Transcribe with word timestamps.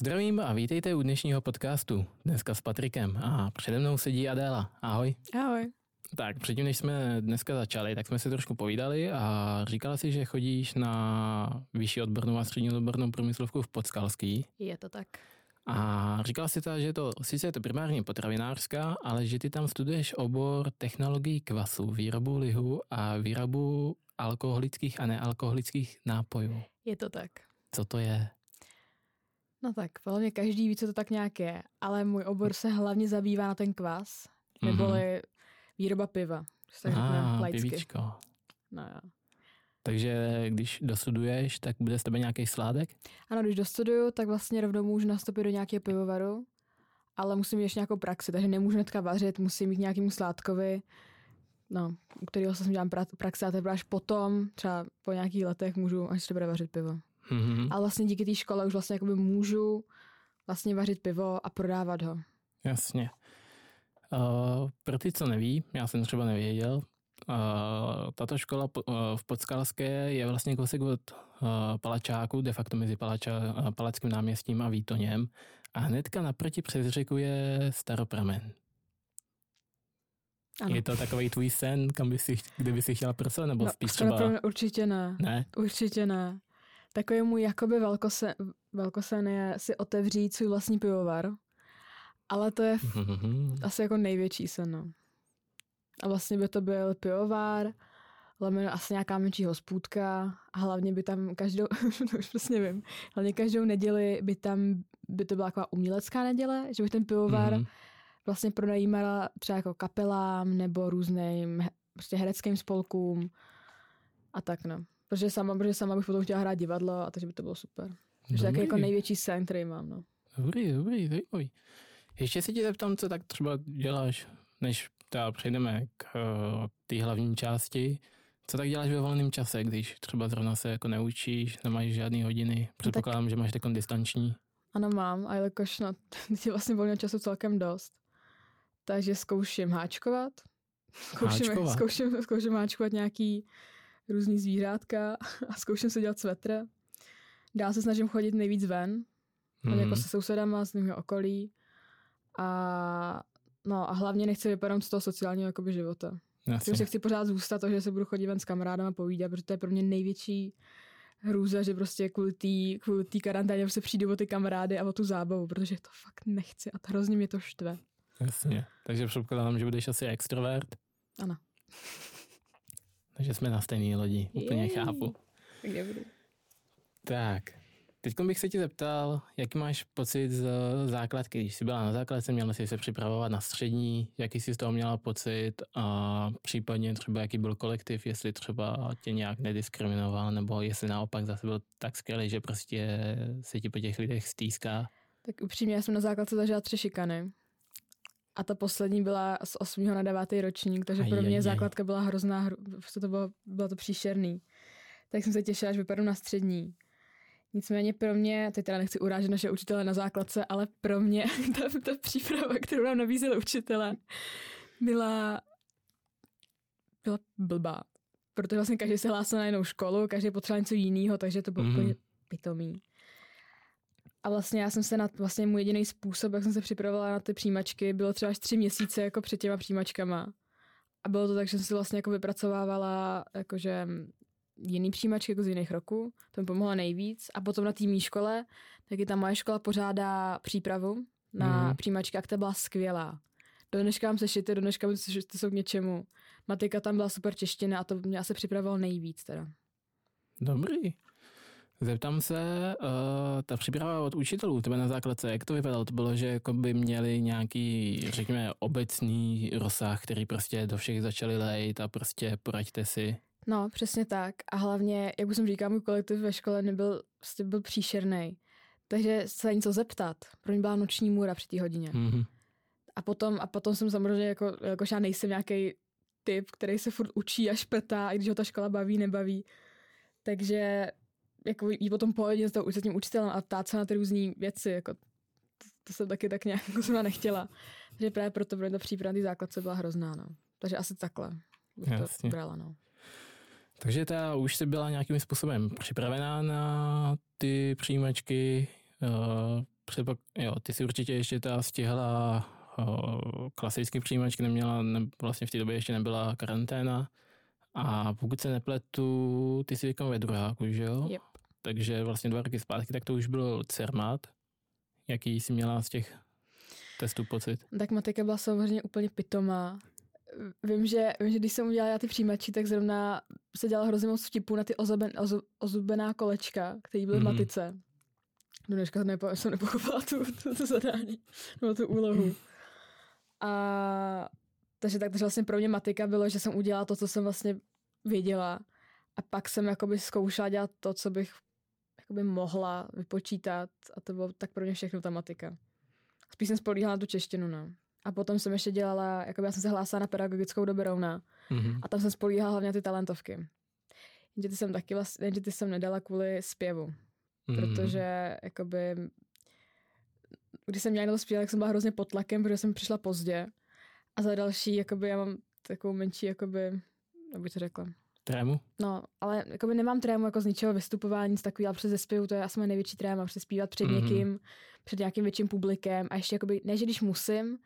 Zdravím 0.00 0.40
a 0.40 0.52
vítejte 0.52 0.94
u 0.94 1.02
dnešního 1.02 1.40
podcastu. 1.40 2.06
Dneska 2.24 2.54
s 2.54 2.60
Patrikem 2.60 3.16
a 3.16 3.50
přede 3.50 3.78
mnou 3.78 3.98
sedí 3.98 4.28
Adéla. 4.28 4.70
Ahoj. 4.82 5.14
Ahoj. 5.34 5.72
Tak 6.16 6.38
předtím, 6.38 6.64
než 6.64 6.76
jsme 6.76 7.16
dneska 7.20 7.54
začali, 7.54 7.94
tak 7.94 8.06
jsme 8.06 8.18
si 8.18 8.30
trošku 8.30 8.54
povídali 8.54 9.12
a 9.12 9.64
říkala 9.68 9.96
si, 9.96 10.12
že 10.12 10.24
chodíš 10.24 10.74
na 10.74 11.66
vyšší 11.74 12.02
odbornou 12.02 12.38
a 12.38 12.44
střední 12.44 12.70
odbornou 12.70 13.10
průmyslovku 13.10 13.62
v 13.62 13.68
Podskalský. 13.68 14.46
Je 14.58 14.78
to 14.78 14.88
tak. 14.88 15.08
A 15.66 16.18
říkala 16.26 16.48
si 16.48 16.60
ta, 16.60 16.78
že 16.78 16.92
to, 16.92 17.10
sice 17.22 17.46
je 17.46 17.52
to 17.52 17.60
primárně 17.60 18.02
potravinářská, 18.02 18.96
ale 19.04 19.26
že 19.26 19.38
ty 19.38 19.50
tam 19.50 19.68
studuješ 19.68 20.14
obor 20.14 20.70
technologií 20.70 21.40
kvasu, 21.40 21.90
výrobu 21.90 22.38
lihu 22.38 22.80
a 22.90 23.16
výrobu 23.16 23.96
alkoholických 24.18 25.00
a 25.00 25.06
nealkoholických 25.06 25.98
nápojů. 26.06 26.62
Je 26.84 26.96
to 26.96 27.08
tak. 27.08 27.30
Co 27.74 27.84
to 27.84 27.98
je? 27.98 28.28
No 29.62 29.72
tak, 29.72 29.90
podle 30.04 30.20
mě 30.20 30.30
každý 30.30 30.68
ví, 30.68 30.76
co 30.76 30.86
to 30.86 30.92
tak 30.92 31.10
nějak 31.10 31.40
je, 31.40 31.62
ale 31.80 32.04
můj 32.04 32.24
obor 32.26 32.52
se 32.52 32.68
hlavně 32.68 33.08
zabývá 33.08 33.46
na 33.46 33.54
ten 33.54 33.74
kvas, 33.74 34.28
neboli 34.62 35.00
mm-hmm. 35.00 35.22
výroba 35.78 36.06
piva. 36.06 36.44
Tak 36.82 36.92
ah, 36.96 37.50
pivíčko. 37.50 38.12
No 38.70 38.82
jo. 38.82 39.10
Takže 39.82 40.44
když 40.48 40.78
dostuduješ, 40.82 41.58
tak 41.58 41.76
bude 41.80 41.98
z 41.98 42.02
tebe 42.02 42.18
nějaký 42.18 42.46
sládek? 42.46 42.90
Ano, 43.30 43.42
když 43.42 43.54
dostuduju, 43.54 44.10
tak 44.10 44.26
vlastně 44.26 44.60
rovnou 44.60 44.82
můžu 44.82 45.08
nastoupit 45.08 45.42
do 45.42 45.50
nějakého 45.50 45.80
pivovaru, 45.80 46.46
ale 47.16 47.36
musím 47.36 47.58
mít 47.58 47.62
ještě 47.62 47.80
nějakou 47.80 47.96
praxi, 47.96 48.32
takže 48.32 48.48
nemůžu 48.48 48.76
hnedka 48.76 49.00
vařit, 49.00 49.38
musím 49.38 49.68
mít 49.68 49.78
nějakým 49.78 50.10
sládkovi, 50.10 50.82
no, 51.70 51.94
u 52.20 52.26
kterého 52.26 52.54
se 52.54 52.64
dělám 52.64 52.90
praxi 53.18 53.44
a 53.44 53.50
teprve 53.50 53.70
až 53.70 53.82
potom, 53.82 54.48
třeba 54.54 54.86
po 55.02 55.12
nějakých 55.12 55.46
letech 55.46 55.76
můžu 55.76 56.10
až 56.10 56.26
teprve 56.26 56.46
vařit 56.46 56.70
pivo. 56.70 57.00
Mm-hmm. 57.30 57.68
Ale 57.70 57.80
vlastně 57.80 58.06
díky 58.06 58.24
té 58.24 58.34
škole 58.34 58.66
už 58.66 58.72
vlastně 58.72 58.94
jakoby 58.94 59.14
můžu 59.14 59.84
vlastně 60.46 60.74
vařit 60.74 61.02
pivo 61.02 61.46
a 61.46 61.50
prodávat 61.50 62.02
ho. 62.02 62.18
Jasně. 62.64 63.10
Uh, 64.12 64.70
pro 64.84 64.98
ty, 64.98 65.12
co 65.12 65.26
neví, 65.26 65.64
já 65.72 65.86
jsem 65.86 66.04
třeba 66.04 66.24
nevěděl, 66.24 66.74
uh, 67.28 68.10
tato 68.14 68.38
škola 68.38 68.64
uh, 68.64 68.94
v 69.16 69.24
Podskalské 69.24 70.12
je 70.12 70.26
vlastně 70.26 70.56
kousek 70.56 70.80
od 70.80 71.00
uh, 71.10 71.48
Palačáku, 71.80 72.42
de 72.42 72.52
facto 72.52 72.76
mezi 72.76 72.96
Palača, 72.96 73.38
uh, 73.38 73.70
Palackým 73.70 74.10
náměstím 74.10 74.62
a 74.62 74.68
Výtoněm. 74.68 75.28
A 75.74 75.80
hnedka 75.80 76.22
naproti 76.22 76.62
přes 76.62 76.86
řeku 76.86 77.16
je 77.16 77.58
Staropramen. 77.70 78.52
Ano. 80.62 80.74
Je 80.74 80.82
to 80.82 80.96
takový 80.96 81.30
tvůj 81.30 81.50
sen, 81.50 81.88
kam 81.88 82.10
by 82.10 82.18
si, 82.18 82.36
kde 82.56 82.72
by 82.72 82.82
si 82.82 82.94
chtěla 82.94 83.12
pracovat, 83.12 83.46
nebo 83.46 83.64
no, 83.64 83.70
spíš 83.70 83.92
třeba... 83.92 84.20
Určitě 84.44 84.86
ne. 84.86 85.16
Ne? 85.20 85.44
Určitě 85.56 86.06
ne 86.06 86.40
takový 86.92 87.22
můj 87.22 87.42
jakoby 87.42 87.80
velkosen, 87.80 88.34
velkosen 88.72 89.28
je 89.28 89.54
si 89.56 89.76
otevřít 89.76 90.34
svůj 90.34 90.48
vlastní 90.48 90.78
pivovar. 90.78 91.30
Ale 92.28 92.50
to 92.50 92.62
je 92.62 92.78
asi 93.62 93.82
jako 93.82 93.96
největší 93.96 94.48
sen. 94.48 94.70
No. 94.70 94.84
A 96.02 96.08
vlastně 96.08 96.38
by 96.38 96.48
to 96.48 96.60
byl 96.60 96.94
pivovar, 96.94 97.72
lomeno 98.40 98.72
asi 98.72 98.94
nějaká 98.94 99.18
menší 99.18 99.44
hospůdka 99.44 100.34
a 100.52 100.58
hlavně 100.58 100.92
by 100.92 101.02
tam 101.02 101.34
každou, 101.34 101.66
to 102.10 102.18
už 102.18 102.30
prostě 102.30 102.60
nevím, 102.60 102.82
hlavně 103.14 103.32
každou 103.32 103.64
neděli 103.64 104.20
by 104.22 104.36
tam, 104.36 104.82
by 105.08 105.24
to 105.24 105.36
byla 105.36 105.48
taková 105.48 105.72
umělecká 105.72 106.24
neděle, 106.24 106.68
že 106.76 106.82
by 106.82 106.90
ten 106.90 107.04
pivovar 107.04 107.52
mm-hmm. 107.52 107.66
vlastně 108.26 108.50
pronajímala 108.50 109.28
třeba 109.38 109.56
jako 109.56 109.74
kapelám 109.74 110.56
nebo 110.56 110.90
různým 110.90 111.62
prostě 111.92 112.16
hereckým 112.16 112.56
spolkům 112.56 113.30
a 114.32 114.40
tak 114.40 114.64
no. 114.64 114.84
Protože 115.08 115.30
sama, 115.30 115.54
protože 115.58 115.74
sama 115.74 115.96
bych 115.96 116.06
potom 116.06 116.22
chtěla 116.22 116.40
hrát 116.40 116.54
divadlo 116.54 116.92
a 116.92 117.10
takže 117.10 117.26
by 117.26 117.32
to 117.32 117.42
bylo 117.42 117.54
super. 117.54 117.96
Takže 118.28 118.44
taky 118.44 118.60
jako 118.60 118.76
největší 118.76 119.16
sen, 119.16 119.44
který 119.44 119.64
mám. 119.64 119.88
No. 119.88 120.04
Dobrý, 120.38 120.72
dobrý, 120.72 121.08
zajímavý. 121.08 121.50
Ještě 122.20 122.42
se 122.42 122.52
ti 122.52 122.62
zeptám, 122.62 122.96
co 122.96 123.08
tak 123.08 123.24
třeba 123.24 123.58
děláš, 123.64 124.28
než 124.60 124.90
teda 125.08 125.32
přejdeme 125.32 125.86
k 125.96 126.04
uh, 126.14 126.66
té 126.86 127.02
hlavní 127.02 127.36
části. 127.36 127.98
Co 128.46 128.56
tak 128.56 128.68
děláš 128.68 128.90
ve 128.90 129.00
volném 129.00 129.32
čase, 129.32 129.64
když 129.64 129.96
třeba 130.00 130.28
zrovna 130.28 130.56
se 130.56 130.68
jako 130.68 130.88
neučíš, 130.88 131.62
nemáš 131.62 131.86
žádný 131.86 132.22
hodiny? 132.22 132.68
Předpokládám, 132.76 133.24
tak... 133.24 133.30
že 133.30 133.36
máš 133.36 133.52
takový 133.52 133.74
distanční. 133.74 134.34
Ano, 134.74 134.90
mám, 134.90 135.26
a 135.26 135.34
jelikož 135.34 135.78
na 135.78 135.92
je 136.46 136.52
vlastně 136.52 136.74
volného 136.74 136.96
času 136.96 137.18
celkem 137.18 137.58
dost, 137.58 137.92
takže 138.84 139.14
zkouším 139.14 139.70
háčkovat. 139.70 140.32
Zkouším, 140.92 141.46
háčkovat. 141.46 141.72
Zkouším, 141.72 142.22
zkouším 142.22 142.52
háčkovat 142.52 142.92
nějaký 142.92 143.46
různý 144.08 144.38
zvířátka 144.38 145.16
a 145.48 145.54
zkouším 145.58 145.90
se 145.90 146.00
dělat 146.00 146.18
svetr. 146.18 146.66
Dál 147.54 147.72
se 147.72 147.82
snažím 147.82 148.08
chodit 148.08 148.34
nejvíc 148.34 148.64
ven, 148.64 149.04
mm. 149.62 149.78
jako 149.78 149.96
se 149.96 150.08
sousedama 150.08 150.64
z 150.64 150.72
mého 150.72 150.96
okolí. 150.96 151.52
A, 152.38 153.22
no, 153.64 153.90
a 153.90 153.92
hlavně 153.92 154.26
nechci 154.26 154.48
vypadat 154.48 154.84
z 154.84 154.88
toho 154.88 155.00
sociálního 155.00 155.48
jakoby, 155.48 155.72
života. 155.72 156.18
Jasně. 156.46 156.76
se 156.76 156.84
chci 156.84 156.98
pořád 156.98 157.24
zůstat 157.24 157.60
to, 157.60 157.70
že 157.70 157.80
se 157.80 157.90
budu 157.90 158.04
chodit 158.04 158.26
ven 158.26 158.38
s 158.38 158.44
kamarádama 158.44 158.92
povídat, 158.92 159.30
protože 159.30 159.42
to 159.42 159.52
je 159.52 159.56
pro 159.56 159.70
mě 159.70 159.82
největší 159.82 160.54
hrůza, 161.18 161.62
že 161.62 161.74
prostě 161.74 162.08
kvůli 162.08 162.32
té 162.32 162.78
kvůli 162.80 163.04
karanténě 163.04 163.68
se 163.68 163.80
přijdu 163.80 164.12
o 164.12 164.16
ty 164.16 164.26
kamarády 164.26 164.78
a 164.78 164.84
o 164.84 164.92
tu 164.92 165.04
zábavu, 165.04 165.46
protože 165.46 165.76
to 165.76 165.90
fakt 166.02 166.22
nechci 166.26 166.72
a 166.72 166.78
to 166.78 166.86
hrozně 166.88 167.16
mě 167.16 167.28
to 167.28 167.40
štve. 167.40 167.78
Jasně. 168.20 168.66
Takže 168.86 169.06
předpokládám, 169.06 169.58
že 169.58 169.64
budeš 169.64 169.88
asi 169.88 170.06
extrovert. 170.06 170.76
Ano. 171.22 171.36
Takže 173.18 173.34
jsme 173.34 173.50
na 173.50 173.60
stejné 173.60 173.96
lodi, 173.96 174.28
úplně 174.32 174.62
Jej. 174.62 174.68
chápu. 174.68 175.14
Tak 175.62 175.72
dobrý. 175.72 176.00
Tak, 177.04 177.42
teď 178.00 178.20
bych 178.20 178.38
se 178.38 178.48
ti 178.48 178.58
zeptal, 178.58 179.20
jaký 179.36 179.58
máš 179.58 179.84
pocit 179.84 180.30
z 180.30 180.46
základky, 180.86 181.40
když 181.40 181.54
jsi 181.54 181.64
byla 181.64 181.84
na 181.84 181.92
základce, 181.92 182.32
měla 182.32 182.52
jsi 182.52 182.66
se 182.66 182.76
připravovat 182.76 183.32
na 183.32 183.40
střední, 183.40 184.08
jaký 184.18 184.40
jsi 184.40 184.54
z 184.54 184.56
toho 184.56 184.72
měla 184.72 184.96
pocit 184.96 185.52
a 185.74 186.30
případně 186.42 186.94
třeba 186.94 187.20
jaký 187.20 187.38
byl 187.38 187.54
kolektiv, 187.54 188.06
jestli 188.06 188.32
třeba 188.32 188.90
tě 189.00 189.12
nějak 189.12 189.38
nediskriminoval, 189.38 190.32
nebo 190.32 190.62
jestli 190.62 190.88
naopak 190.88 191.26
zase 191.26 191.46
byl 191.46 191.60
tak 191.78 191.96
skvělý, 191.96 192.28
že 192.28 192.40
prostě 192.40 192.98
se 193.40 193.60
ti 193.60 193.68
po 193.68 193.80
těch 193.80 193.98
lidech 193.98 194.28
stýská. 194.28 194.88
Tak 195.26 195.34
upřímně, 195.42 195.74
já 195.74 195.82
jsem 195.82 195.94
na 195.94 196.00
základce 196.00 196.36
zažila 196.36 196.60
tři 196.60 196.78
šikany. 196.78 197.30
A 198.38 198.44
ta 198.44 198.54
poslední 198.54 199.02
byla 199.02 199.38
z 199.44 199.56
8. 199.60 199.84
na 199.84 200.02
9. 200.02 200.32
ročník, 200.40 200.84
takže 200.84 201.02
aj, 201.02 201.10
pro 201.10 201.22
mě 201.22 201.36
aj, 201.36 201.42
základka 201.42 201.84
byla 201.84 202.00
hrozná, 202.00 202.40
hru, 202.40 202.56
to 203.00 203.08
bylo, 203.08 203.30
bylo 203.46 203.68
to 203.68 203.76
příšerný. 203.76 204.42
Tak 205.10 205.24
jsem 205.24 205.32
se 205.32 205.42
těšila, 205.42 205.70
až 205.70 205.76
vypadnu 205.76 206.04
na 206.04 206.14
střední. 206.14 206.74
Nicméně 207.52 207.92
pro 207.92 208.14
mě, 208.14 208.50
teď 208.54 208.64
teda 208.64 208.78
nechci 208.78 208.98
urážet 208.98 209.30
naše 209.30 209.50
učitele 209.50 209.84
na 209.84 209.94
základce, 209.94 210.44
ale 210.44 210.68
pro 210.80 211.00
mě 211.00 211.24
ta, 211.56 211.80
ta 211.84 211.92
příprava, 212.00 212.54
kterou 212.62 212.84
nám 212.84 212.98
nabízeli 212.98 213.36
učitele, 213.36 213.96
byla, 214.80 215.40
byla 217.04 217.18
blbá. 217.38 217.82
Protože 218.34 218.56
vlastně 218.56 218.76
každý 218.76 218.98
se 218.98 219.08
hlásil 219.08 219.38
na 219.38 219.46
jinou 219.46 219.64
školu, 219.64 220.08
každý 220.08 220.30
potřeboval 220.30 220.60
něco 220.60 220.74
jiného, 220.74 221.18
takže 221.18 221.42
to 221.42 221.50
bylo 221.50 221.64
mm. 221.64 221.70
úplně 221.70 221.94
pitomý. 222.28 222.80
A 224.28 224.30
vlastně 224.30 224.62
já 224.62 224.70
jsem 224.70 224.82
se 224.82 224.96
na 224.96 225.08
vlastně 225.18 225.46
můj 225.46 225.60
jediný 225.60 225.84
způsob, 225.84 226.32
jak 226.32 226.42
jsem 226.42 226.52
se 226.52 226.60
připravovala 226.60 227.10
na 227.10 227.20
ty 227.20 227.34
přijímačky, 227.34 227.92
bylo 227.92 228.12
třeba 228.12 228.30
až 228.30 228.38
tři 228.38 228.56
měsíce 228.56 229.02
jako 229.02 229.20
před 229.20 229.36
těma 229.36 229.56
přijímačkama. 229.56 230.32
A 231.04 231.08
bylo 231.08 231.28
to 231.28 231.34
tak, 231.34 231.48
že 231.48 231.58
jsem 231.58 231.66
si 231.66 231.74
vlastně 231.74 231.98
jako 231.98 232.10
vypracovávala 232.10 233.24
jakože 233.34 233.88
jiný 234.56 234.90
přijímačky 234.90 235.32
jako 235.32 235.42
z 235.42 235.48
jiných 235.48 235.70
roků, 235.70 236.12
to 236.32 236.40
mi 236.40 236.44
pomohlo 236.44 236.74
nejvíc. 236.74 237.30
A 237.34 237.40
potom 237.40 237.64
na 237.64 237.72
té 237.72 238.00
škole, 238.00 238.44
taky 238.88 239.06
ta 239.06 239.16
moje 239.16 239.36
škola 239.36 239.58
pořádá 239.58 240.38
přípravu 240.38 241.06
na 241.32 241.68
mm. 241.68 241.76
přijímačky 241.76 242.18
a 242.18 242.22
ta 242.22 242.36
byla 242.36 242.54
skvělá. 242.54 243.20
Do 243.72 243.82
dneška 243.82 244.06
mám 244.06 244.18
sešity, 244.18 244.54
do 244.54 244.60
dneška 244.60 244.86
mám 244.86 244.96
sešity 244.96 245.38
jsou 245.38 245.50
k 245.50 245.52
něčemu. 245.52 246.06
Matika 246.48 246.80
tam 246.80 246.96
byla 246.96 247.08
super 247.08 247.34
čeština 247.34 247.78
a 247.78 247.84
to 247.84 247.94
mě 247.94 248.18
asi 248.18 248.34
připravilo 248.34 248.78
nejvíc 248.78 249.24
teda. 249.24 249.48
Dobrý. 250.40 250.94
Zeptám 251.80 252.20
se, 252.20 252.74
uh, 252.80 252.88
ta 253.46 253.56
příprava 253.56 254.00
od 254.00 254.14
učitelů, 254.14 254.60
tebe 254.60 254.76
na 254.76 254.88
základce, 254.88 255.32
jak 255.32 255.44
to 255.44 255.54
vypadalo? 255.54 255.84
To 255.84 255.94
bylo, 255.94 256.16
že 256.16 256.26
jako 256.26 256.52
by 256.52 256.74
měli 256.74 257.20
nějaký, 257.20 258.00
řekněme, 258.10 258.52
obecný 258.58 259.50
rozsah, 259.54 260.02
který 260.02 260.26
prostě 260.26 260.66
do 260.66 260.76
všech 260.76 261.02
začali 261.02 261.36
lejt 261.36 261.80
a 261.80 261.88
prostě 261.88 262.38
poraďte 262.42 262.84
si. 262.84 263.16
No, 263.46 263.68
přesně 263.68 264.04
tak. 264.04 264.34
A 264.52 264.56
hlavně, 264.56 265.12
jak 265.18 265.28
už 265.28 265.36
jsem 265.36 265.46
říkal, 265.46 265.70
můj 265.70 265.80
kolektiv 265.80 266.18
ve 266.18 266.32
škole 266.32 266.62
nebyl, 266.62 267.02
prostě 267.20 267.44
byl 267.44 267.60
příšerný. 267.60 268.36
Takže 268.88 269.22
se 269.26 269.54
něco 269.54 269.72
zeptat. 269.72 270.16
Pro 270.40 270.52
mě 270.52 270.60
byla 270.60 270.76
noční 270.76 271.10
můra 271.10 271.34
při 271.34 271.48
té 271.48 271.60
hodině. 271.60 271.90
Mm-hmm. 271.90 272.24
A 272.96 273.02
potom, 273.02 273.38
a 273.40 273.46
potom 273.46 273.74
jsem 273.74 273.90
samozřejmě, 273.90 274.28
jako, 274.28 274.56
jakož 274.62 274.90
já 274.90 274.98
nejsem 274.98 275.30
nějaký 275.30 275.74
typ, 276.24 276.50
který 276.50 276.78
se 276.78 276.90
furt 276.90 277.10
učí 277.14 277.50
a 277.50 277.54
šprtá, 277.54 278.10
i 278.10 278.16
když 278.16 278.28
ho 278.28 278.34
ta 278.34 278.44
škola 278.44 278.68
baví, 278.68 278.98
nebaví. 278.98 279.44
Takže 280.22 280.90
jako 281.46 281.70
jít 281.70 281.90
potom 281.90 282.12
pohodě 282.12 282.48
s, 282.48 282.52
s 282.70 282.82
tím 282.82 282.96
učitelem 282.96 283.30
a 283.30 283.40
ptát 283.40 283.68
se 283.68 283.76
na 283.76 283.84
ty 283.84 283.94
různé 283.94 284.32
věci, 284.36 284.70
jako 284.70 284.94
to, 284.94 285.68
to, 285.84 285.92
jsem 285.92 286.08
taky 286.08 286.28
tak 286.28 286.44
nějak 286.44 286.68
jako 286.68 286.82
jsem 286.82 287.02
nechtěla. 287.02 287.48
Takže 287.90 288.10
právě 288.10 288.30
proto 288.30 288.56
pro 288.56 288.70
ta 288.70 288.78
příprava 288.78 289.12
té 289.12 289.22
základce 289.22 289.60
byla 289.60 289.74
hrozná, 289.74 290.12
no. 290.16 290.26
Takže 290.58 290.76
asi 290.76 290.94
takhle 290.94 291.30
bych 291.76 291.88
Jasně. 291.88 292.30
to 292.30 292.36
brala, 292.36 292.56
no. 292.56 292.74
Takže 293.78 294.04
ta 294.04 294.34
už 294.34 294.56
jsi 294.56 294.66
byla 294.66 294.90
nějakým 294.90 295.20
způsobem 295.20 295.70
připravená 295.70 296.42
na 296.42 297.16
ty 297.38 297.76
přijímačky, 297.78 298.68
uh, 299.96 300.14
jo, 300.38 300.54
ty 300.62 300.72
si 300.72 300.84
určitě 300.84 301.14
ještě 301.14 301.40
ta 301.40 301.62
stihla 301.62 302.44
klasický 303.54 304.00
přijímačky, 304.00 304.42
neměla, 304.42 304.82
ne, 304.82 305.00
vlastně 305.22 305.46
v 305.46 305.50
té 305.50 305.58
době 305.58 305.74
ještě 305.74 305.92
nebyla 305.92 306.36
karanténa. 306.36 307.08
A 307.74 308.14
pokud 308.14 308.40
se 308.40 308.52
nepletu, 308.52 309.62
ty 309.66 309.76
jsi 309.76 309.86
teďka 309.86 310.04
ve 310.04 310.18
druháku, 310.18 310.66
že 310.68 310.82
jo? 310.82 311.06
Yep. 311.10 311.22
Takže 311.62 312.04
vlastně 312.04 312.30
dva 312.30 312.42
roky 312.42 312.60
zpátky, 312.60 312.92
tak 312.92 313.04
to 313.04 313.14
už 313.14 313.26
byl 313.26 313.62
CERMAT. 313.68 314.26
Jaký 315.08 315.40
jsi 315.40 315.52
měla 315.52 315.82
z 315.82 315.88
těch 315.88 316.18
testů 317.00 317.24
pocit? 317.24 317.60
Tak 317.78 317.90
matika 317.90 318.24
byla 318.24 318.36
samozřejmě 318.36 318.82
úplně 318.82 319.10
pitomá. 319.10 319.78
Vím, 320.62 320.86
že, 320.86 321.12
vím, 321.20 321.32
že 321.32 321.38
když 321.38 321.52
jsem 321.52 321.68
udělala 321.68 321.98
ty 321.98 322.06
přijímači, 322.06 322.52
tak 322.52 322.66
zrovna 322.66 323.20
se 323.56 323.68
dělal 323.68 323.86
hrozně 323.86 324.08
moc 324.08 324.26
vtipů 324.26 324.56
na 324.56 324.64
ty 324.64 324.76
ozuben, 324.76 325.12
ozu, 325.18 325.42
ozubená 325.58 326.14
kolečka, 326.14 326.76
které 326.82 327.06
byly 327.06 327.18
mm-hmm. 327.18 327.20
v 327.20 327.24
mhm. 327.24 327.34
matice. 327.34 327.74
Do 328.68 328.76
dneška 328.76 329.04
nepo, 329.04 329.36
jsem 329.36 329.50
nepochopila 329.50 330.00
tu, 330.00 330.24
tu, 330.42 330.54
tu 330.54 330.66
zadání, 330.66 331.18
nebo 331.62 331.74
tu 331.74 331.86
úlohu. 331.86 332.34
A 333.40 334.28
takže 334.78 334.98
tak 334.98 335.12
takže 335.12 335.24
vlastně 335.24 335.44
pro 335.44 335.58
mě 335.58 335.68
matika 335.68 336.06
bylo, 336.06 336.28
že 336.28 336.40
jsem 336.40 336.54
udělala 336.54 336.84
to, 336.84 336.96
co 336.96 337.08
jsem 337.08 337.22
vlastně 337.22 337.56
věděla. 338.04 338.60
A 339.16 339.22
pak 339.22 339.48
jsem 339.48 339.66
jakoby 339.66 339.98
zkoušela 339.98 340.48
dělat 340.48 340.70
to, 340.80 340.94
co 340.94 341.10
bych 341.10 341.32
jakoby 342.00 342.22
mohla 342.22 342.88
vypočítat 342.94 343.70
a 343.96 344.00
to 344.00 344.12
bylo 344.12 344.32
tak 344.32 344.52
pro 344.52 344.64
mě 344.64 344.74
všechno 344.74 345.00
ta 345.00 345.10
matika. 345.10 345.56
Spíš 346.30 346.48
jsem 346.48 346.56
spolíhala 346.56 346.94
na 346.94 346.98
tu 346.98 347.06
češtinu, 347.06 347.48
no. 347.48 347.72
A 348.04 348.12
potom 348.12 348.38
jsem 348.38 348.52
ještě 348.52 348.70
dělala, 348.70 349.24
jako 349.26 349.42
já 349.42 349.52
jsem 349.52 349.62
se 349.62 349.68
hlásila 349.68 350.00
na 350.00 350.06
pedagogickou 350.06 350.64
do 350.64 350.74
Berouna 350.74 351.22
mm-hmm. 351.50 351.80
a 351.82 351.88
tam 351.88 352.00
jsem 352.00 352.10
spolíhala 352.10 352.50
hlavně 352.50 352.72
ty 352.72 352.82
talentovky. 352.82 353.48
Jenže 354.36 354.48
ty 354.48 354.56
jsem 354.56 354.72
taky 354.72 354.94
vlastně, 354.94 355.26
jenže 355.26 355.40
ty 355.40 355.52
jsem 355.52 355.70
nedala 355.70 356.00
kvůli 356.00 356.42
zpěvu. 356.42 356.86
Mm-hmm. 356.86 357.56
Protože 357.56 358.36
jakoby 358.42 358.96
když 360.66 360.82
jsem 360.82 360.92
měla 360.92 361.12
to 361.12 361.18
zpívat, 361.18 361.42
tak 361.42 361.50
jsem 361.50 361.58
byla 361.58 361.68
hrozně 361.68 361.92
pod 361.92 362.08
tlakem, 362.08 362.42
protože 362.42 362.56
jsem 362.56 362.74
přišla 362.74 362.98
pozdě. 362.98 363.46
A 364.18 364.22
za 364.22 364.34
další, 364.34 364.76
jakoby 364.76 365.08
já 365.08 365.16
mám 365.16 365.36
takovou 365.66 365.94
menší, 365.94 366.26
jakoby, 366.26 366.80
jak 367.32 367.42
bych 367.42 367.52
to 367.52 367.58
řekla, 367.58 367.86
Trému? 368.24 368.60
No, 368.80 369.02
ale 369.20 369.44
jakoby 369.46 369.74
nemám 369.74 370.00
trému 370.00 370.24
jako 370.24 370.40
z 370.40 370.46
ničeho 370.46 370.74
vystupování, 370.74 371.30
nic 371.30 371.42
takového, 371.42 371.68
ale 371.68 371.76
přes 371.76 371.90
zespěvu, 371.90 372.26
to 372.26 372.34
je 372.34 372.42
asi 372.42 372.60
moje 372.60 372.66
největší 372.66 372.96
tréma, 372.96 373.26
přes 373.26 373.42
zpívat 373.42 373.70
před 373.70 373.84
mm-hmm. 373.84 374.02
někým, 374.02 374.40
před 374.84 374.98
nějakým 374.98 375.24
větším 375.24 375.48
publikem 375.48 376.06
a 376.10 376.16
ještě 376.16 376.34
jakoby, 376.34 376.60
ne, 376.64 376.76
že 376.76 376.84
když 376.84 377.00
musím, 377.00 377.58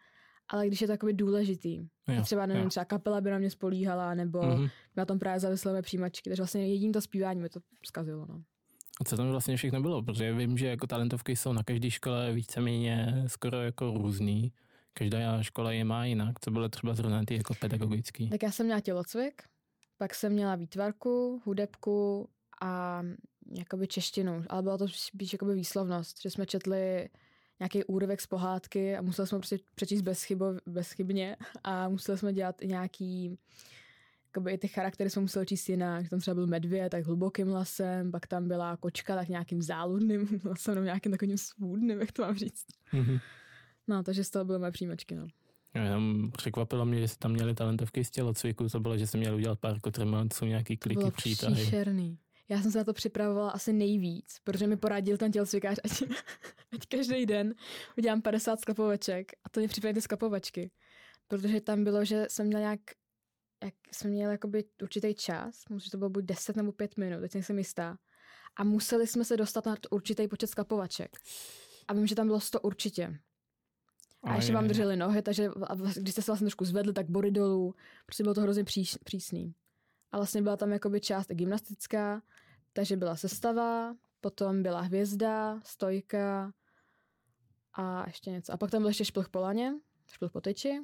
ale 0.48 0.66
když 0.66 0.80
je 0.80 0.86
to 0.86 0.92
jakoby 0.92 1.12
důležitý. 1.12 1.76
Jo, 2.08 2.22
třeba, 2.22 2.46
nevím, 2.46 2.62
jo. 2.62 2.68
třeba 2.68 2.84
kapela 2.84 3.20
by 3.20 3.30
na 3.30 3.38
mě 3.38 3.50
spolíhala, 3.50 4.14
nebo 4.14 4.38
mm-hmm. 4.38 4.70
na 4.96 5.04
tom 5.04 5.18
právě 5.18 5.40
zavislé 5.40 5.82
přijímačky, 5.82 6.30
takže 6.30 6.42
vlastně 6.42 6.68
jediný 6.68 6.92
to 6.92 7.00
zpívání 7.00 7.40
mi 7.40 7.48
to 7.48 7.60
zkazilo, 7.86 8.26
no. 8.28 8.42
A 9.00 9.04
co 9.04 9.16
tam 9.16 9.28
vlastně 9.28 9.56
všechno 9.56 9.80
bylo? 9.80 10.02
Protože 10.02 10.34
vím, 10.34 10.58
že 10.58 10.66
jako 10.66 10.86
talentovky 10.86 11.36
jsou 11.36 11.52
na 11.52 11.62
každé 11.62 11.90
škole 11.90 12.32
víceméně 12.32 13.24
skoro 13.26 13.62
jako 13.62 13.94
různý. 13.98 14.52
Každá 14.94 15.42
škola 15.42 15.72
je 15.72 15.84
má 15.84 16.04
jinak. 16.04 16.40
Co 16.40 16.50
bylo 16.50 16.68
třeba 16.68 16.94
zrovna 16.94 17.24
ty 17.24 17.36
jako 17.36 17.54
pedagogický? 17.54 18.30
Tak 18.30 18.42
já 18.42 18.50
jsem 18.50 18.66
měla 18.66 18.80
tělocvik, 18.80 19.42
pak 19.98 20.14
jsem 20.14 20.32
měla 20.32 20.56
výtvarku, 20.56 21.42
hudebku 21.44 22.28
a 22.62 23.02
jakoby 23.58 23.86
češtinu, 23.86 24.44
ale 24.48 24.62
bylo 24.62 24.78
to 24.78 24.88
spíš 24.88 25.32
jakoby 25.32 25.54
výslovnost, 25.54 26.22
že 26.22 26.30
jsme 26.30 26.46
četli 26.46 27.08
nějaký 27.60 27.84
úryvek 27.84 28.20
z 28.20 28.26
pohádky 28.26 28.96
a 28.96 29.02
museli 29.02 29.28
jsme 29.28 29.38
prostě 29.38 29.58
přečíst 29.74 30.02
bezchybo, 30.02 30.46
bezchybně 30.66 31.36
a 31.64 31.88
museli 31.88 32.18
jsme 32.18 32.32
dělat 32.32 32.60
nějaký 32.64 33.38
jakoby 34.26 34.52
i 34.52 34.58
ty 34.58 34.68
charaktery 34.68 35.10
jsme 35.10 35.22
museli 35.22 35.46
číst 35.46 35.68
jinak. 35.68 36.08
Tam 36.08 36.20
třeba 36.20 36.34
byl 36.34 36.46
medvěd, 36.46 36.90
tak 36.90 37.04
hlubokým 37.04 37.48
hlasem, 37.48 38.10
pak 38.10 38.26
tam 38.26 38.48
byla 38.48 38.76
kočka, 38.76 39.14
tak 39.16 39.28
nějakým 39.28 39.62
záludným 39.62 40.40
hlasem, 40.44 40.74
nebo 40.74 40.84
nějakým 40.84 41.12
takovým 41.12 41.38
svůdným, 41.38 42.00
jak 42.00 42.12
to 42.12 42.22
mám 42.22 42.34
říct. 42.34 42.66
Mm-hmm. 42.92 43.20
No, 43.88 44.02
takže 44.02 44.24
z 44.24 44.30
toho 44.30 44.44
byly 44.44 44.58
moje 44.58 44.72
příjmačky, 44.72 45.14
no. 45.14 45.26
Jenom 45.74 46.30
překvapilo 46.30 46.84
mě, 46.84 47.00
že 47.00 47.08
jste 47.08 47.18
tam 47.18 47.32
měli 47.32 47.54
talentovky 47.54 48.04
z 48.04 48.10
tělocviku, 48.10 48.68
to 48.68 48.80
bylo, 48.80 48.98
že 48.98 49.06
jsem 49.06 49.20
měl 49.20 49.34
udělat 49.34 49.60
pár 49.60 49.80
kotremanců, 49.80 50.44
nějaký 50.44 50.76
kliky, 50.76 50.98
bylo 50.98 51.10
přítahy. 51.10 51.54
příšerný. 51.54 52.18
Já 52.48 52.62
jsem 52.62 52.72
se 52.72 52.78
na 52.78 52.84
to 52.84 52.92
připravovala 52.92 53.50
asi 53.50 53.72
nejvíc, 53.72 54.36
protože 54.44 54.66
mi 54.66 54.76
poradil 54.76 55.16
ten 55.16 55.32
tělocvikář, 55.32 55.78
ať, 55.84 56.02
ať 56.72 56.86
každý 56.88 57.26
den 57.26 57.54
udělám 57.98 58.22
50 58.22 58.60
skapovaček 58.60 59.32
a 59.44 59.48
to 59.48 59.60
mě 59.60 59.68
připravili 59.68 59.94
ty 59.94 60.02
skapovačky. 60.02 60.70
Protože 61.28 61.60
tam 61.60 61.84
bylo, 61.84 62.04
že 62.04 62.26
jsem 62.28 62.46
měl 62.46 62.60
nějak 62.60 62.80
jak 63.64 63.74
jsme 63.92 64.10
měli 64.10 64.32
jakoby 64.32 64.64
určitý 64.82 65.14
čas, 65.14 65.62
že 65.76 65.90
to 65.90 65.98
bylo 65.98 66.10
buď 66.10 66.24
10 66.24 66.56
nebo 66.56 66.72
5 66.72 66.96
minut, 66.96 67.20
teď 67.20 67.34
nejsem 67.34 67.58
jistá. 67.58 67.98
A 68.56 68.64
museli 68.64 69.06
jsme 69.06 69.24
se 69.24 69.36
dostat 69.36 69.66
na 69.66 69.76
určitý 69.90 70.28
počet 70.28 70.46
skapovaček. 70.46 71.16
A 71.88 71.94
vím, 71.94 72.06
že 72.06 72.14
tam 72.14 72.26
bylo 72.26 72.40
100 72.40 72.60
určitě. 72.60 73.18
A, 74.22 74.34
ještě 74.34 74.52
je, 74.52 74.54
vám 74.54 74.68
drželi 74.68 74.96
nohy, 74.96 75.22
takže 75.22 75.50
když 75.96 76.12
jste 76.12 76.22
se 76.22 76.30
vlastně 76.30 76.44
trošku 76.44 76.64
zvedli, 76.64 76.92
tak 76.92 77.10
bory 77.10 77.30
dolů. 77.30 77.74
Prostě 78.06 78.22
bylo 78.22 78.34
to 78.34 78.40
hrozně 78.40 78.64
příš, 78.64 78.96
přísný. 79.04 79.54
A 80.12 80.16
vlastně 80.16 80.42
byla 80.42 80.56
tam 80.56 80.72
jakoby 80.72 81.00
část 81.00 81.28
gymnastická, 81.28 82.22
takže 82.72 82.96
byla 82.96 83.16
sestava, 83.16 83.96
potom 84.20 84.62
byla 84.62 84.80
hvězda, 84.80 85.60
stojka 85.64 86.52
a 87.72 88.04
ještě 88.06 88.30
něco. 88.30 88.52
A 88.52 88.56
pak 88.56 88.70
tam 88.70 88.82
byl 88.82 88.88
ještě 88.88 89.04
šplch 89.04 89.28
po 89.28 89.40
laně, 89.40 89.74
šplch 90.06 90.32
po 90.32 90.40
tyči 90.40 90.80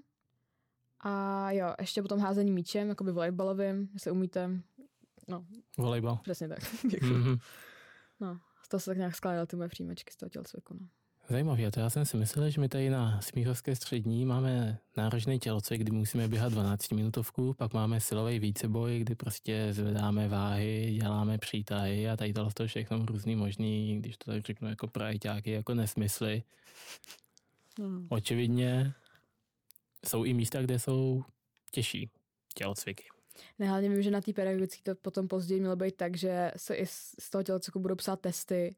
a 1.00 1.50
jo, 1.50 1.74
ještě 1.80 2.02
potom 2.02 2.20
házení 2.20 2.50
míčem, 2.50 2.88
jakoby 2.88 3.12
volejbalovým, 3.12 3.88
jestli 3.94 4.10
umíte. 4.10 4.50
No. 5.28 5.46
Volejbal. 5.78 6.16
Přesně 6.22 6.48
tak. 6.48 6.58
mm-hmm. 6.84 7.40
No, 8.20 8.40
z 8.62 8.68
toho 8.68 8.80
se 8.80 8.90
tak 8.90 8.98
nějak 8.98 9.16
skládaly 9.16 9.46
ty 9.46 9.56
moje 9.56 9.68
příjmečky 9.68 10.12
z 10.12 10.16
toho 10.16 10.30
tělocviku, 10.30 10.74
no. 10.80 10.88
Zajímavě, 11.30 11.70
to 11.70 11.80
já 11.80 11.90
jsem 11.90 12.04
si 12.04 12.16
myslel, 12.16 12.50
že 12.50 12.60
my 12.60 12.68
tady 12.68 12.90
na 12.90 13.20
Smíchovské 13.20 13.76
střední 13.76 14.24
máme 14.24 14.78
náročný 14.96 15.38
tělocvik, 15.38 15.80
kdy 15.80 15.92
musíme 15.92 16.28
běhat 16.28 16.52
12 16.52 16.92
minutovku, 16.92 17.54
pak 17.54 17.72
máme 17.72 18.00
silový 18.00 18.38
víceboj, 18.38 18.98
kdy 18.98 19.14
prostě 19.14 19.68
zvedáme 19.70 20.28
váhy, 20.28 20.96
děláme 21.00 21.38
přítahy 21.38 22.08
a 22.08 22.16
tady 22.16 22.32
tohle 22.32 22.52
to 22.54 22.66
všechno 22.66 23.06
různý 23.06 23.36
možný, 23.36 23.98
když 23.98 24.16
to 24.16 24.30
tak 24.30 24.42
řeknu 24.42 24.68
jako 24.68 24.86
prajťáky, 24.86 25.50
jako 25.50 25.74
nesmysly. 25.74 26.42
Hmm. 27.78 28.06
Očividně 28.10 28.94
jsou 30.08 30.24
i 30.24 30.34
místa, 30.34 30.62
kde 30.62 30.78
jsou 30.78 31.24
těžší 31.70 32.10
tělocviky. 32.54 33.04
Ne, 33.58 33.68
hlavně 33.68 33.88
vím, 33.88 34.02
že 34.02 34.10
na 34.10 34.20
té 34.20 34.32
pedagogické 34.32 34.82
to 34.82 35.00
potom 35.02 35.28
později 35.28 35.60
mělo 35.60 35.76
být 35.76 35.96
tak, 35.96 36.16
že 36.16 36.52
se 36.56 36.74
i 36.74 36.86
z 36.86 37.30
toho 37.30 37.42
tělocviku 37.42 37.80
budou 37.80 37.94
psát 37.94 38.20
testy 38.20 38.74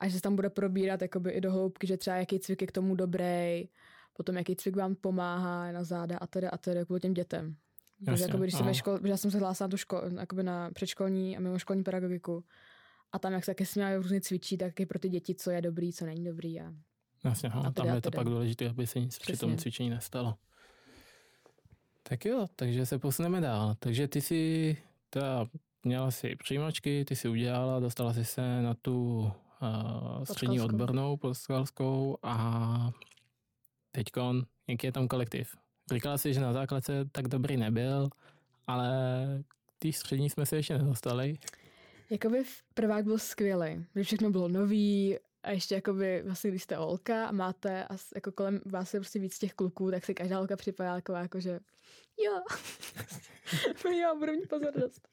a 0.00 0.08
že 0.08 0.14
se 0.14 0.20
tam 0.20 0.36
bude 0.36 0.50
probírat 0.50 1.02
jakoby 1.02 1.30
i 1.30 1.40
do 1.40 1.52
hloubky, 1.52 1.86
že 1.86 1.96
třeba 1.96 2.16
jaký 2.16 2.38
cvik 2.38 2.60
je 2.60 2.66
k 2.66 2.72
tomu 2.72 2.94
dobrý, 2.94 3.68
potom 4.16 4.36
jaký 4.36 4.56
cvik 4.56 4.76
vám 4.76 4.94
pomáhá 4.94 5.72
na 5.72 5.84
záda 5.84 6.18
a 6.18 6.26
teda 6.26 6.50
a 6.50 6.56
teda 6.56 6.84
kvůli 6.84 7.00
těm 7.00 7.14
dětem. 7.14 7.56
Jasně, 8.06 8.26
jakoby, 8.26 8.42
když 8.44 8.54
jsem 8.54 8.74
škol, 8.74 8.98
já 9.04 9.16
jsem 9.16 9.30
se 9.30 9.38
hlásila 9.38 9.66
na 9.66 9.70
tu 9.70 9.76
škol, 9.76 10.00
jakoby 10.18 10.42
na 10.42 10.70
předškolní 10.70 11.36
a 11.36 11.40
mimoškolní 11.40 11.82
pedagogiku 11.82 12.44
a 13.12 13.18
tam, 13.18 13.32
jak 13.32 13.44
se 13.44 13.50
taky 13.50 13.66
směla 13.66 13.96
různě 13.96 14.20
cvičí, 14.20 14.58
tak 14.58 14.80
i 14.80 14.86
pro 14.86 14.98
ty 14.98 15.08
děti, 15.08 15.34
co 15.34 15.50
je 15.50 15.62
dobrý, 15.62 15.92
co 15.92 16.06
není 16.06 16.24
dobrý. 16.24 16.60
A, 16.60 16.72
Jasně, 17.24 17.48
a, 17.48 17.60
a 17.60 17.70
tam 17.70 17.86
je 17.86 18.00
to 18.00 18.10
pak 18.10 18.26
důležité, 18.26 18.68
aby 18.68 18.86
se 18.86 19.00
nic 19.00 19.18
Přesně. 19.18 19.32
při 19.32 19.40
tom 19.40 19.56
cvičení 19.56 19.90
nestalo. 19.90 20.34
Tak 22.02 22.24
jo, 22.24 22.46
takže 22.56 22.86
se 22.86 22.98
posuneme 22.98 23.40
dál. 23.40 23.74
Takže 23.78 24.08
ty 24.08 24.20
si 24.20 24.76
teda 25.10 25.46
měla 25.84 26.10
si 26.10 26.36
přijímačky, 26.36 27.04
ty 27.04 27.16
si 27.16 27.28
udělala, 27.28 27.80
dostala 27.80 28.12
si 28.12 28.24
se 28.24 28.62
na 28.62 28.74
tu 28.74 29.30
uh, 30.18 30.24
střední 30.24 30.60
odbornou 30.60 31.16
poskalskou 31.16 32.16
a 32.22 32.90
teďkon, 33.90 34.42
jaký 34.68 34.86
je 34.86 34.92
tam 34.92 35.08
kolektiv? 35.08 35.56
Říkala 35.92 36.18
si, 36.18 36.34
že 36.34 36.40
na 36.40 36.52
základce 36.52 37.04
tak 37.12 37.28
dobrý 37.28 37.56
nebyl, 37.56 38.08
ale 38.66 38.88
ty 39.78 39.92
střední 39.92 40.30
jsme 40.30 40.46
se 40.46 40.56
ještě 40.56 40.78
nedostali. 40.78 41.38
Jakoby 42.10 42.42
prvák 42.74 43.04
byl 43.04 43.18
skvělý, 43.18 43.84
že 43.94 44.02
všechno 44.02 44.30
bylo 44.30 44.48
nový, 44.48 45.16
a 45.44 45.50
ještě 45.50 45.74
jakoby, 45.74 46.22
vlastně, 46.22 46.50
když 46.50 46.62
jste 46.62 46.76
holka 46.76 47.26
a 47.26 47.32
máte 47.32 47.84
a 47.84 47.96
jako 48.14 48.32
kolem 48.32 48.60
vás 48.64 48.94
je 48.94 49.00
prostě 49.00 49.18
víc 49.18 49.38
těch 49.38 49.54
kluků, 49.54 49.90
tak 49.90 50.04
si 50.04 50.14
každá 50.14 50.36
holka 50.36 50.56
připadá 50.56 50.94
jako, 50.94 51.12
jako 51.12 51.40
že 51.40 51.60
jo, 52.18 52.40
jo, 54.00 54.16
budu 54.18 54.32
mít 54.32 54.48
pozornost. 54.48 55.08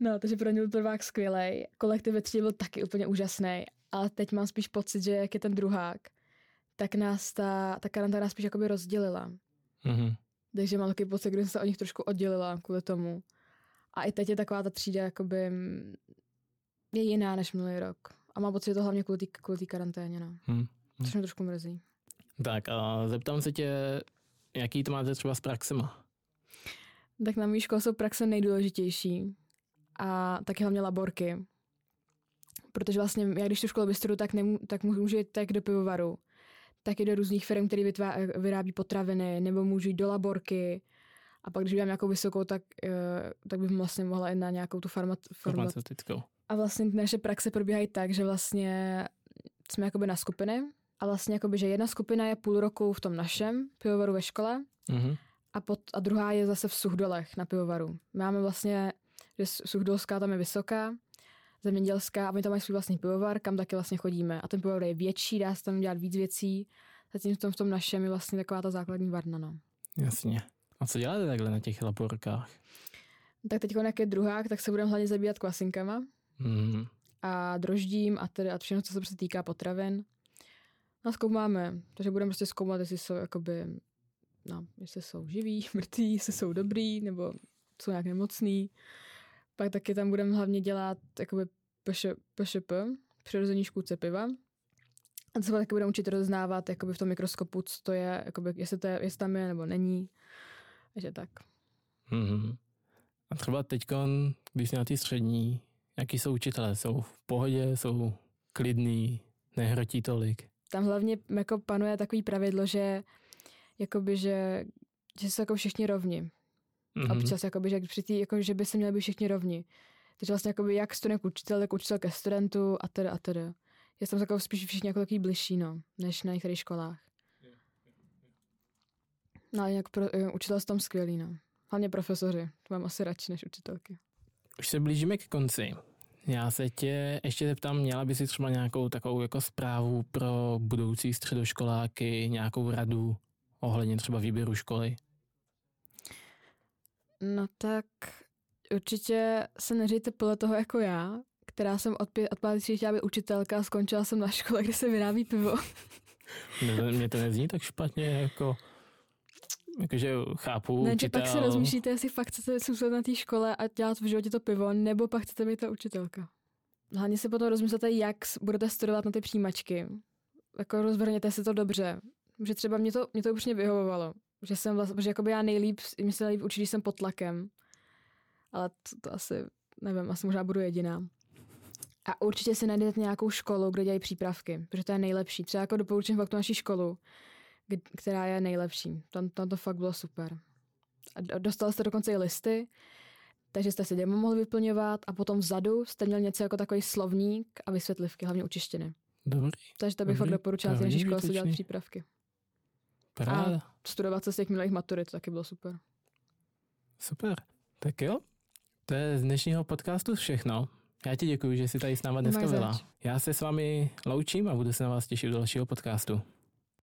No, 0.00 0.18
takže 0.18 0.36
pro 0.36 0.50
ně 0.50 0.60
byl 0.60 0.70
prvák 0.70 1.02
skvělý. 1.02 1.66
Kolektiv 1.78 2.14
ve 2.14 2.20
třídě 2.20 2.42
byl 2.42 2.52
taky 2.52 2.84
úplně 2.84 3.06
úžasný, 3.06 3.64
ale 3.92 4.10
teď 4.10 4.32
mám 4.32 4.46
spíš 4.46 4.68
pocit, 4.68 5.02
že 5.02 5.10
jak 5.10 5.34
je 5.34 5.40
ten 5.40 5.54
druhák, 5.54 6.00
tak 6.76 6.94
nás 6.94 7.32
ta, 7.32 7.78
ta 7.80 7.88
karanténa 7.88 8.28
spíš 8.28 8.44
jakoby 8.44 8.68
rozdělila. 8.68 9.32
Mm-hmm. 9.84 10.16
Takže 10.56 10.78
mám 10.78 10.88
takový 10.88 11.10
pocit, 11.10 11.30
kdy 11.30 11.42
jsem 11.42 11.50
se 11.50 11.60
od 11.60 11.64
nich 11.64 11.76
trošku 11.76 12.02
oddělila 12.02 12.60
kvůli 12.64 12.82
tomu. 12.82 13.22
A 13.94 14.04
i 14.04 14.12
teď 14.12 14.28
je 14.28 14.36
taková 14.36 14.62
ta 14.62 14.70
třída 14.70 15.02
jakoby 15.02 15.50
je 16.92 17.02
jiná 17.02 17.36
než 17.36 17.52
minulý 17.52 17.78
rok. 17.78 17.98
A 18.36 18.40
mám 18.40 18.52
pocit, 18.52 18.70
že 18.70 18.74
to 18.74 18.82
hlavně 18.82 19.04
kvůli 19.42 19.58
té 19.58 19.66
karanténě, 19.66 20.20
no. 20.20 20.38
Hmm. 20.46 20.66
Což 21.04 21.14
mě 21.14 21.22
trošku 21.22 21.44
mrzí. 21.44 21.80
Tak 22.44 22.68
a 22.68 23.08
zeptám 23.08 23.42
se 23.42 23.52
tě, 23.52 24.00
jaký 24.56 24.84
to 24.84 24.92
máte 24.92 25.14
třeba 25.14 25.34
s 25.34 25.40
praxema? 25.40 26.04
Tak 27.24 27.36
na 27.36 27.46
mý 27.46 27.60
škole 27.60 27.80
jsou 27.80 27.92
praxe 27.92 28.26
nejdůležitější. 28.26 29.36
A 29.98 30.38
taky 30.44 30.64
hlavně 30.64 30.80
laborky. 30.80 31.46
Protože 32.72 32.98
vlastně 32.98 33.26
já 33.38 33.46
když 33.46 33.60
tu 33.60 33.68
školu 33.68 33.86
vystuduju, 33.86 34.16
tak, 34.16 34.32
nemů, 34.32 34.58
tak 34.66 34.82
můžu 34.82 35.16
jít 35.16 35.28
tak 35.32 35.52
do 35.52 35.62
pivovaru, 35.62 36.18
tak 36.82 37.00
i 37.00 37.04
do 37.04 37.14
různých 37.14 37.46
firm, 37.46 37.66
které 37.66 37.92
vyrábí 38.36 38.72
potraviny, 38.72 39.40
nebo 39.40 39.64
můžu 39.64 39.88
jít 39.88 39.94
do 39.94 40.08
laborky, 40.08 40.82
a 41.44 41.50
pak, 41.50 41.62
když 41.62 41.72
udělám 41.72 41.86
nějakou 41.86 42.08
vysokou, 42.08 42.44
tak, 42.44 42.62
uh, 42.84 42.90
tak 43.48 43.60
bych 43.60 43.70
vlastně 43.70 44.04
mohla 44.04 44.30
jít 44.30 44.36
na 44.36 44.50
nějakou 44.50 44.80
tu 44.80 44.88
farma, 44.88 45.16
farmaceutickou. 45.32 46.22
A 46.48 46.56
vlastně 46.56 46.84
naše 46.84 47.18
praxe 47.18 47.50
probíhají 47.50 47.86
tak, 47.86 48.14
že 48.14 48.24
vlastně 48.24 49.04
jsme 49.72 49.84
jakoby 49.84 50.06
na 50.06 50.16
skupiny 50.16 50.64
a 51.00 51.06
vlastně 51.06 51.34
jakoby, 51.34 51.58
že 51.58 51.66
jedna 51.66 51.86
skupina 51.86 52.26
je 52.26 52.36
půl 52.36 52.60
roku 52.60 52.92
v 52.92 53.00
tom 53.00 53.16
našem 53.16 53.68
pivovaru 53.78 54.12
ve 54.12 54.22
škole 54.22 54.64
mm-hmm. 54.90 55.18
a, 55.52 55.60
pot, 55.60 55.80
a 55.94 56.00
druhá 56.00 56.32
je 56.32 56.46
zase 56.46 56.68
v 56.68 56.74
Suchdolech 56.74 57.36
na 57.36 57.44
pivovaru. 57.44 57.98
Máme 58.14 58.40
vlastně, 58.40 58.92
že 59.38 59.46
Suchdolská 59.46 60.20
tam 60.20 60.32
je 60.32 60.38
vysoká, 60.38 60.94
zemědělská 61.64 62.28
a 62.28 62.32
my 62.32 62.42
tam 62.42 62.50
mají 62.50 62.60
svůj 62.60 62.72
vlastní 62.72 62.98
pivovar, 62.98 63.40
kam 63.40 63.56
taky 63.56 63.76
vlastně 63.76 63.96
chodíme. 63.96 64.40
A 64.40 64.48
ten 64.48 64.60
pivovar 64.60 64.82
je 64.82 64.94
větší, 64.94 65.38
dá 65.38 65.54
se 65.54 65.62
tam 65.62 65.80
dělat 65.80 65.98
víc 65.98 66.16
věcí, 66.16 66.68
zatím 67.12 67.34
v 67.34 67.38
tom, 67.38 67.52
v 67.52 67.56
tom 67.56 67.70
našem 67.70 68.02
je 68.02 68.08
vlastně 68.08 68.38
taková 68.38 68.62
ta 68.62 68.70
základní 68.70 69.10
varna. 69.10 69.38
No. 69.38 69.58
Jasně. 69.96 70.42
A 70.80 70.86
co 70.86 70.98
děláte 70.98 71.26
takhle 71.26 71.50
na 71.50 71.60
těch 71.60 71.82
laborkách? 71.82 72.50
Tak 73.50 73.60
teď 73.60 73.74
jak 73.84 73.98
je 73.98 74.06
druhák, 74.06 74.48
tak 74.48 74.60
se 74.60 74.70
budeme 74.70 74.90
hlavně 74.90 75.06
zabývat 75.06 75.38
kvasinkama 75.38 76.02
mm. 76.38 76.86
a 77.22 77.58
droždím 77.58 78.18
a, 78.18 78.28
tedy, 78.28 78.50
a 78.50 78.58
všechno, 78.58 78.82
co 78.82 78.92
se 78.92 79.00
prostě 79.00 79.16
týká 79.16 79.42
potravin. 79.42 80.04
No 81.04 81.12
zkoumáme, 81.12 81.82
takže 81.94 82.10
budeme 82.10 82.28
prostě 82.28 82.46
zkoumat, 82.46 82.80
jestli 82.80 82.98
jsou 82.98 83.14
jakoby, 83.14 83.66
no, 84.44 84.66
jestli 84.78 85.02
jsou 85.02 85.26
živí, 85.28 85.66
mrtví, 85.74 86.12
jestli 86.12 86.32
jsou 86.32 86.52
dobrý, 86.52 87.00
nebo 87.00 87.32
jsou 87.82 87.90
nějak 87.90 88.06
nemocný. 88.06 88.70
Pak 89.56 89.72
taky 89.72 89.94
tam 89.94 90.10
budeme 90.10 90.36
hlavně 90.36 90.60
dělat 90.60 90.98
jakoby 91.18 91.46
PŠ, 91.84 92.06
PŠP, 92.34 92.72
přirození 93.22 93.64
škůdce 93.64 93.96
piva. 93.96 94.28
A 95.34 95.38
to 95.38 95.42
se 95.42 95.52
taky 95.52 95.74
budeme 95.74 95.88
učit 95.88 96.08
rozeznávat 96.08 96.68
jakoby 96.68 96.94
v 96.94 96.98
tom 96.98 97.08
mikroskopu, 97.08 97.62
co 97.62 97.82
to 97.82 97.92
je, 97.92 98.22
jakoby, 98.26 98.52
jestli, 98.56 98.78
to 98.78 98.86
je, 98.86 98.98
jestli 99.02 99.18
tam 99.18 99.36
je 99.36 99.48
nebo 99.48 99.66
není. 99.66 100.08
Takže 100.94 101.12
tak. 101.12 101.28
Mm-hmm. 102.12 102.56
A 103.30 103.34
třeba 103.34 103.62
teď, 103.62 103.82
když 104.52 104.70
jsi 104.70 104.76
na 104.76 104.84
té 104.84 104.96
střední, 104.96 105.60
jaký 105.98 106.18
jsou 106.18 106.34
učitelé? 106.34 106.76
Jsou 106.76 107.00
v 107.00 107.18
pohodě, 107.26 107.76
jsou 107.76 108.12
klidný, 108.52 109.20
nehrotí 109.56 110.02
tolik? 110.02 110.48
Tam 110.70 110.84
hlavně 110.84 111.18
jako 111.28 111.58
panuje 111.58 111.96
takový 111.96 112.22
pravidlo, 112.22 112.66
že 112.66 113.02
jakoby, 113.78 114.16
že, 114.16 114.64
že 115.20 115.30
jsou 115.30 115.42
jako 115.42 115.54
všichni 115.54 115.86
rovni. 115.86 116.30
Mm-hmm. 116.96 117.18
Občas 117.18 117.44
jakoby, 117.44 117.70
že, 117.70 117.80
při 117.80 118.02
tý, 118.02 118.18
jako, 118.18 118.42
že 118.42 118.54
by 118.54 118.64
se 118.64 118.76
měli 118.76 118.92
být 118.92 119.00
všichni 119.00 119.28
rovni. 119.28 119.64
Takže 120.18 120.32
vlastně 120.32 120.48
jakoby, 120.48 120.74
jak 120.74 120.94
student 120.94 121.22
k 121.22 121.24
učitel, 121.24 121.60
tak 121.60 121.72
učitel 121.72 121.98
ke 121.98 122.10
studentu 122.10 122.76
a 122.80 122.88
teda 122.88 123.12
a 123.12 123.18
teda. 123.18 123.54
Je 124.00 124.06
tam 124.06 124.20
jako 124.20 124.40
spíš 124.40 124.66
všichni 124.66 124.88
jako 124.88 125.00
takový 125.00 125.18
bližší, 125.18 125.56
no, 125.56 125.80
než 125.98 126.22
na 126.22 126.32
některých 126.32 126.58
školách. 126.58 126.98
No 129.52 129.68
jak 129.68 129.88
pro, 129.88 130.14
eh, 130.14 130.30
učitel 130.30 130.60
tam 130.60 130.80
skvělý, 130.80 131.16
no. 131.16 131.36
Hlavně 131.70 131.88
profesoři, 131.88 132.48
to 132.68 132.74
mám 132.74 132.84
asi 132.84 133.04
radši 133.04 133.32
než 133.32 133.44
učitelky. 133.44 133.98
Už 134.58 134.68
se 134.68 134.80
blížíme 134.80 135.16
k 135.16 135.28
konci. 135.28 135.74
Já 136.26 136.50
se 136.50 136.70
tě 136.70 137.20
ještě 137.24 137.48
zeptám, 137.48 137.78
měla 137.78 138.04
by 138.04 138.14
si 138.14 138.26
třeba 138.26 138.50
nějakou 138.50 138.88
takovou 138.88 139.22
jako 139.22 139.40
zprávu 139.40 140.02
pro 140.12 140.58
budoucí 140.58 141.14
středoškoláky, 141.14 142.28
nějakou 142.28 142.70
radu 142.70 143.16
ohledně 143.60 143.96
třeba 143.96 144.18
výběru 144.18 144.54
školy? 144.54 144.96
No 147.20 147.46
tak 147.58 147.86
určitě 148.74 149.48
se 149.60 149.74
neříte 149.74 150.10
podle 150.10 150.36
toho 150.36 150.54
jako 150.54 150.78
já, 150.78 151.20
která 151.46 151.78
jsem 151.78 151.96
od, 151.98 152.08
pět, 152.10 152.32
od 152.32 152.40
páté 152.40 152.76
chtěla 152.76 152.92
být 152.92 153.02
učitelka 153.02 153.58
a 153.58 153.62
skončila 153.62 154.04
jsem 154.04 154.18
na 154.18 154.28
škole, 154.28 154.62
kde 154.62 154.72
se 154.72 154.88
vyrábí 154.88 155.24
pivo. 155.24 155.56
Mně 156.90 157.08
to 157.08 157.16
nezní 157.16 157.48
tak 157.48 157.62
špatně, 157.62 158.04
jako 158.06 158.56
Jakože 159.80 160.14
chápu. 160.36 160.84
Ne, 160.84 160.92
učitel. 160.92 161.20
pak 161.20 161.30
se 161.30 161.40
rozmýšlíte, 161.40 161.90
jestli 161.90 162.08
fakt 162.08 162.28
chcete 162.28 162.58
zůstat 162.58 162.88
na 162.88 163.02
té 163.02 163.14
škole 163.14 163.56
a 163.56 163.66
dělat 163.66 164.00
v 164.00 164.04
životě 164.04 164.30
to 164.30 164.40
pivo, 164.40 164.72
nebo 164.72 165.08
pak 165.08 165.22
chcete 165.22 165.44
být 165.44 165.60
ta 165.60 165.70
učitelka. 165.70 166.28
Hlavně 166.96 167.18
si 167.18 167.28
potom 167.28 167.48
rozmyslete, 167.48 167.90
jak 167.90 168.16
budete 168.42 168.70
studovat 168.70 169.04
na 169.04 169.10
ty 169.10 169.20
přijímačky. 169.20 169.86
Jako 170.58 170.82
rozvrhněte 170.82 171.30
si 171.30 171.44
to 171.44 171.52
dobře. 171.52 172.00
Že 172.44 172.54
třeba 172.54 172.78
mě 172.78 172.92
to, 172.92 173.08
mě 173.12 173.22
to 173.22 173.32
úplně 173.32 173.54
vyhovovalo. 173.54 174.14
Že 174.42 174.56
jsem 174.56 174.76
vlastně, 174.76 175.02
že 175.02 175.10
jakoby 175.10 175.30
já 175.30 175.42
nejlíp, 175.42 175.80
mi 176.02 176.12
se 176.12 176.24
nejlíp 176.24 176.44
učit, 176.44 176.60
když 176.60 176.70
jsem 176.70 176.82
pod 176.82 176.96
tlakem. 176.96 177.48
Ale 178.52 178.68
to, 178.68 178.96
to 179.00 179.12
asi, 179.12 179.34
nevím, 179.82 180.10
asi 180.10 180.26
možná 180.26 180.44
budu 180.44 180.60
jediná. 180.60 181.06
A 182.04 182.22
určitě 182.22 182.54
si 182.54 182.66
najdete 182.66 183.00
nějakou 183.00 183.30
školu, 183.30 183.70
kde 183.70 183.84
dělají 183.84 184.00
přípravky, 184.00 184.66
protože 184.68 184.84
to 184.84 184.92
je 184.92 184.98
nejlepší. 184.98 185.44
Třeba 185.44 185.60
jako 185.60 185.76
doporučím 185.76 186.16
fakt 186.16 186.28
tu 186.28 186.36
naší 186.36 186.54
školu, 186.54 186.98
která 187.96 188.26
je 188.26 188.40
nejlepší. 188.40 189.02
Tam, 189.10 189.28
tam 189.28 189.48
to 189.48 189.56
fakt 189.56 189.76
bylo 189.76 189.92
super. 189.92 190.38
A 191.14 191.38
dostal 191.38 191.72
jste 191.72 191.82
dokonce 191.82 192.12
i 192.12 192.16
listy, 192.16 192.68
takže 193.52 193.72
jste 193.72 193.84
si 193.84 193.96
demo 193.96 194.16
mohli 194.16 194.38
vyplňovat 194.38 195.00
a 195.06 195.12
potom 195.12 195.38
vzadu 195.38 195.84
jste 195.84 196.06
měl 196.06 196.20
něco 196.20 196.42
jako 196.42 196.56
takový 196.56 196.82
slovník 196.82 197.60
a 197.66 197.70
vysvětlivky, 197.70 198.26
hlavně 198.26 198.44
u 198.44 198.48
češtiny. 198.48 198.94
Dobrý. 199.26 199.50
Takže 199.78 199.96
to 199.96 200.04
bych 200.04 200.18
fakt 200.18 200.28
doporučila 200.28 200.74
z 200.74 200.80
naší 200.80 201.00
školy 201.00 201.20
si 201.20 201.28
dělat 201.28 201.48
přípravky. 201.50 202.04
Paráda. 203.14 203.56
A 203.56 203.74
studovat 203.86 204.24
se 204.24 204.32
z 204.32 204.36
těch 204.36 204.48
milých 204.48 204.70
maturit, 204.70 205.10
to 205.10 205.10
taky 205.10 205.30
bylo 205.30 205.44
super. 205.44 205.78
Super. 206.98 207.34
Tak 207.78 208.02
jo, 208.02 208.18
to 208.86 208.94
je 208.94 209.18
z 209.18 209.22
dnešního 209.22 209.64
podcastu 209.64 210.14
všechno. 210.14 210.68
Já 211.06 211.16
ti 211.16 211.26
děkuji, 211.26 211.56
že 211.56 211.68
jsi 211.68 211.78
tady 211.78 211.96
s 211.96 212.02
náma 212.02 212.20
dneska 212.20 212.46
byla. 212.46 212.80
Já 213.04 213.18
se 213.18 213.34
s 213.34 213.40
vámi 213.40 213.90
loučím 214.06 214.48
a 214.48 214.54
budu 214.54 214.72
se 214.72 214.84
na 214.84 214.90
vás 214.90 215.06
těšit 215.06 215.30
do 215.30 215.36
dalšího 215.36 215.66
podcastu. 215.66 216.22